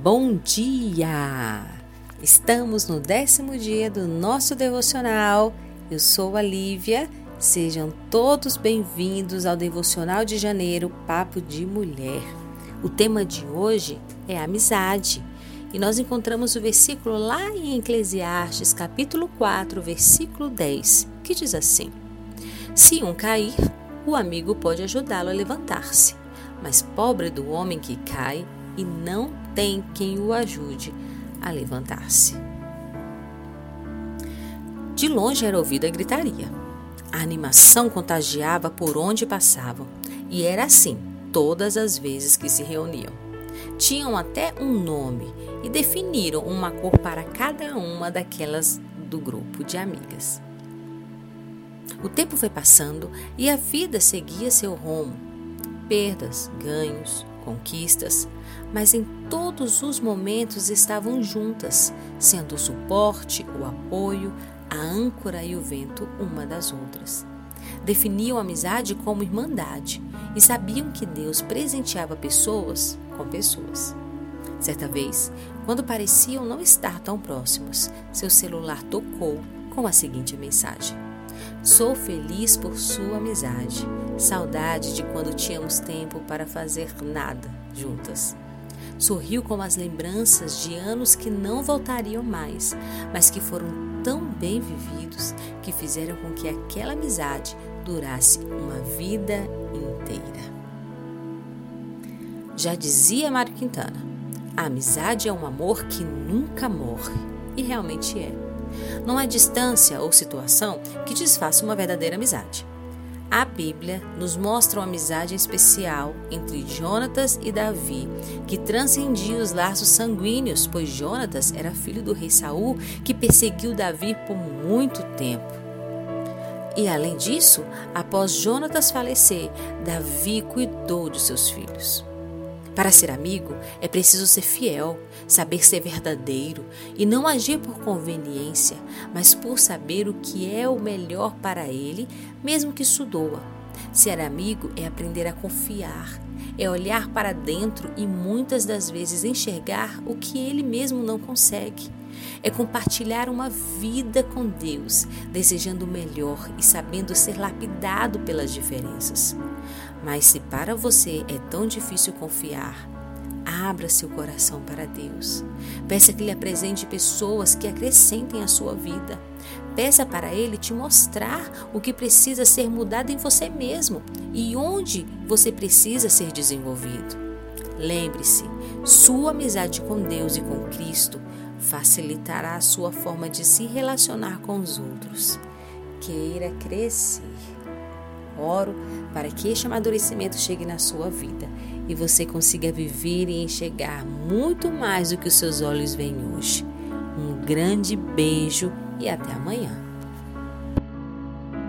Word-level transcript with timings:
Bom 0.00 0.36
dia! 0.36 1.66
Estamos 2.22 2.86
no 2.86 3.00
décimo 3.00 3.58
dia 3.58 3.90
do 3.90 4.06
nosso 4.06 4.54
devocional. 4.54 5.52
Eu 5.90 5.98
sou 5.98 6.36
a 6.36 6.40
Lívia. 6.40 7.10
Sejam 7.36 7.92
todos 8.08 8.56
bem-vindos 8.56 9.44
ao 9.44 9.56
Devocional 9.56 10.24
de 10.24 10.38
Janeiro 10.38 10.88
Papo 11.04 11.40
de 11.40 11.66
Mulher. 11.66 12.22
O 12.80 12.88
tema 12.88 13.24
de 13.24 13.44
hoje 13.44 14.00
é 14.28 14.38
amizade. 14.38 15.20
E 15.72 15.80
nós 15.80 15.98
encontramos 15.98 16.54
o 16.54 16.60
versículo 16.60 17.18
lá 17.18 17.50
em 17.50 17.76
Eclesiastes, 17.76 18.72
capítulo 18.72 19.26
4, 19.36 19.82
versículo 19.82 20.48
10, 20.48 21.08
que 21.24 21.34
diz 21.34 21.56
assim: 21.56 21.90
Se 22.72 23.02
um 23.02 23.12
cair, 23.12 23.52
o 24.06 24.14
amigo 24.14 24.54
pode 24.54 24.80
ajudá-lo 24.80 25.30
a 25.30 25.32
levantar-se, 25.32 26.14
mas 26.62 26.82
pobre 26.82 27.30
do 27.30 27.50
homem 27.50 27.80
que 27.80 27.96
cai 27.96 28.46
e 28.76 28.84
não 28.84 29.37
tem 29.54 29.84
quem 29.94 30.18
o 30.18 30.32
ajude 30.32 30.94
a 31.40 31.50
levantar-se. 31.50 32.36
De 34.94 35.08
longe 35.08 35.46
era 35.46 35.56
ouvida 35.56 35.86
a 35.86 35.90
gritaria. 35.90 36.50
A 37.12 37.18
animação 37.18 37.88
contagiava 37.88 38.68
por 38.68 38.98
onde 38.98 39.24
passavam, 39.24 39.86
e 40.28 40.42
era 40.42 40.64
assim 40.64 40.98
todas 41.32 41.76
as 41.76 41.96
vezes 41.96 42.36
que 42.36 42.48
se 42.48 42.62
reuniam. 42.62 43.12
Tinham 43.78 44.16
até 44.16 44.52
um 44.60 44.72
nome 44.72 45.32
e 45.62 45.68
definiram 45.68 46.42
uma 46.42 46.70
cor 46.70 46.98
para 46.98 47.22
cada 47.22 47.76
uma 47.76 48.10
daquelas 48.10 48.80
do 49.08 49.18
grupo 49.18 49.64
de 49.64 49.76
amigas. 49.76 50.42
O 52.02 52.08
tempo 52.08 52.36
foi 52.36 52.50
passando 52.50 53.10
e 53.36 53.48
a 53.48 53.56
vida 53.56 54.00
seguia 54.00 54.50
seu 54.50 54.74
rumo. 54.74 55.16
Perdas, 55.88 56.50
ganhos, 56.62 57.24
conquistas, 57.48 58.28
mas 58.74 58.92
em 58.92 59.04
todos 59.30 59.82
os 59.82 59.98
momentos 59.98 60.68
estavam 60.68 61.22
juntas, 61.22 61.92
sendo 62.18 62.56
o 62.56 62.58
suporte, 62.58 63.46
o 63.58 63.64
apoio, 63.64 64.32
a 64.68 64.76
âncora 64.76 65.42
e 65.42 65.56
o 65.56 65.62
vento 65.62 66.06
uma 66.20 66.44
das 66.44 66.72
outras. 66.72 67.26
Definiam 67.84 68.36
a 68.36 68.42
amizade 68.42 68.94
como 68.94 69.22
irmandade 69.22 70.02
e 70.36 70.40
sabiam 70.40 70.90
que 70.90 71.06
Deus 71.06 71.40
presenteava 71.40 72.14
pessoas 72.14 72.98
com 73.16 73.26
pessoas. 73.26 73.96
Certa 74.60 74.86
vez, 74.86 75.32
quando 75.64 75.84
pareciam 75.84 76.44
não 76.44 76.60
estar 76.60 77.00
tão 77.00 77.18
próximos, 77.18 77.90
seu 78.12 78.28
celular 78.28 78.82
tocou 78.82 79.40
com 79.74 79.86
a 79.86 79.92
seguinte 79.92 80.36
mensagem: 80.36 80.96
Sou 81.62 81.94
feliz 81.94 82.56
por 82.56 82.76
sua 82.76 83.18
amizade. 83.18 83.86
Saudade 84.16 84.94
de 84.94 85.02
quando 85.04 85.34
tínhamos 85.34 85.78
tempo 85.78 86.20
para 86.20 86.46
fazer 86.46 86.94
nada 87.02 87.48
juntas. 87.74 88.36
Sorriu 88.98 89.42
com 89.42 89.60
as 89.62 89.76
lembranças 89.76 90.62
de 90.62 90.74
anos 90.74 91.14
que 91.14 91.30
não 91.30 91.62
voltariam 91.62 92.22
mais, 92.22 92.76
mas 93.12 93.30
que 93.30 93.40
foram 93.40 93.68
tão 94.02 94.24
bem 94.24 94.60
vividos 94.60 95.34
que 95.62 95.72
fizeram 95.72 96.16
com 96.16 96.32
que 96.32 96.48
aquela 96.48 96.94
amizade 96.94 97.56
durasse 97.84 98.38
uma 98.40 98.80
vida 98.96 99.36
inteira. 99.72 100.58
Já 102.56 102.74
dizia 102.74 103.30
Mário 103.30 103.52
Quintana: 103.52 104.04
a 104.56 104.64
amizade 104.64 105.28
é 105.28 105.32
um 105.32 105.46
amor 105.46 105.84
que 105.84 106.02
nunca 106.02 106.68
morre. 106.68 107.14
E 107.56 107.62
realmente 107.62 108.18
é. 108.18 108.32
Não 109.06 109.18
há 109.18 109.26
distância 109.26 110.00
ou 110.00 110.12
situação 110.12 110.80
que 111.06 111.14
desfaça 111.14 111.64
uma 111.64 111.76
verdadeira 111.76 112.16
amizade. 112.16 112.66
A 113.30 113.44
Bíblia 113.44 114.02
nos 114.18 114.38
mostra 114.38 114.80
uma 114.80 114.86
amizade 114.86 115.34
especial 115.34 116.14
entre 116.30 116.66
Jonatas 116.66 117.38
e 117.42 117.52
Davi, 117.52 118.08
que 118.46 118.56
transcendia 118.56 119.36
os 119.36 119.52
laços 119.52 119.88
sanguíneos, 119.88 120.66
pois 120.66 120.88
Jonatas 120.88 121.52
era 121.52 121.72
filho 121.72 122.02
do 122.02 122.14
rei 122.14 122.30
Saul, 122.30 122.78
que 123.04 123.12
perseguiu 123.12 123.74
Davi 123.74 124.16
por 124.26 124.34
muito 124.34 125.02
tempo. 125.18 125.52
E 126.74 126.88
além 126.88 127.18
disso, 127.18 127.64
após 127.94 128.32
Jonatas 128.32 128.90
falecer, 128.90 129.50
Davi 129.84 130.40
cuidou 130.40 131.10
de 131.10 131.20
seus 131.20 131.50
filhos. 131.50 132.07
Para 132.78 132.92
ser 132.92 133.10
amigo, 133.10 133.56
é 133.80 133.88
preciso 133.88 134.24
ser 134.24 134.42
fiel, 134.42 135.00
saber 135.26 135.66
ser 135.66 135.80
verdadeiro 135.80 136.64
e 136.96 137.04
não 137.04 137.26
agir 137.26 137.58
por 137.58 137.80
conveniência, 137.80 138.76
mas 139.12 139.34
por 139.34 139.58
saber 139.58 140.08
o 140.08 140.14
que 140.14 140.48
é 140.54 140.68
o 140.68 140.78
melhor 140.78 141.34
para 141.42 141.66
ele, 141.66 142.06
mesmo 142.40 142.72
que 142.72 142.84
isso 142.84 143.04
doa. 143.04 143.42
Ser 143.92 144.20
amigo 144.20 144.70
é 144.76 144.86
aprender 144.86 145.26
a 145.26 145.32
confiar, 145.32 146.20
é 146.56 146.70
olhar 146.70 147.08
para 147.08 147.32
dentro 147.32 147.90
e 147.96 148.06
muitas 148.06 148.64
das 148.64 148.88
vezes 148.88 149.24
enxergar 149.24 150.00
o 150.06 150.14
que 150.14 150.38
ele 150.38 150.62
mesmo 150.62 151.02
não 151.02 151.18
consegue. 151.18 151.97
É 152.42 152.50
compartilhar 152.50 153.28
uma 153.28 153.48
vida 153.48 154.22
com 154.22 154.46
Deus, 154.46 155.06
desejando 155.30 155.84
o 155.84 155.88
melhor 155.88 156.50
e 156.58 156.64
sabendo 156.64 157.14
ser 157.14 157.38
lapidado 157.38 158.18
pelas 158.20 158.52
diferenças. 158.52 159.36
Mas 160.04 160.24
se 160.24 160.40
para 160.40 160.74
você 160.74 161.24
é 161.28 161.38
tão 161.50 161.66
difícil 161.66 162.12
confiar, 162.12 162.88
abra 163.44 163.88
seu 163.88 164.08
coração 164.10 164.60
para 164.60 164.84
Deus. 164.84 165.44
Peça 165.88 166.12
que 166.12 166.22
Ele 166.22 166.30
apresente 166.30 166.86
pessoas 166.86 167.54
que 167.54 167.66
acrescentem 167.66 168.42
a 168.42 168.46
sua 168.46 168.74
vida. 168.74 169.18
Peça 169.74 170.04
para 170.04 170.32
Ele 170.34 170.56
te 170.56 170.74
mostrar 170.74 171.70
o 171.72 171.80
que 171.80 171.92
precisa 171.92 172.44
ser 172.44 172.68
mudado 172.68 173.10
em 173.10 173.16
você 173.16 173.48
mesmo 173.48 174.02
e 174.32 174.54
onde 174.54 175.06
você 175.26 175.50
precisa 175.50 176.08
ser 176.08 176.30
desenvolvido. 176.32 177.16
Lembre-se, 177.78 178.44
sua 178.84 179.30
amizade 179.30 179.80
com 179.82 180.02
Deus 180.02 180.36
e 180.36 180.40
com 180.40 180.64
Cristo 180.68 181.20
facilitará 181.58 182.56
a 182.56 182.60
sua 182.60 182.92
forma 182.92 183.28
de 183.28 183.44
se 183.44 183.66
relacionar 183.66 184.40
com 184.40 184.58
os 184.58 184.78
outros. 184.78 185.38
Queira 186.00 186.50
crescer. 186.60 187.22
Oro 188.38 188.74
para 189.12 189.28
que 189.30 189.48
este 189.48 189.66
amadurecimento 189.66 190.36
chegue 190.36 190.64
na 190.64 190.78
sua 190.78 191.10
vida 191.10 191.48
e 191.88 191.94
você 191.94 192.24
consiga 192.24 192.70
viver 192.70 193.28
e 193.28 193.42
enxergar 193.42 194.04
muito 194.04 194.70
mais 194.70 195.10
do 195.10 195.18
que 195.18 195.28
os 195.28 195.34
seus 195.34 195.60
olhos 195.60 195.94
veem 195.94 196.16
hoje. 196.34 196.64
Um 197.18 197.44
grande 197.44 197.96
beijo 197.96 198.72
e 199.00 199.08
até 199.08 199.32
amanhã. 199.32 199.87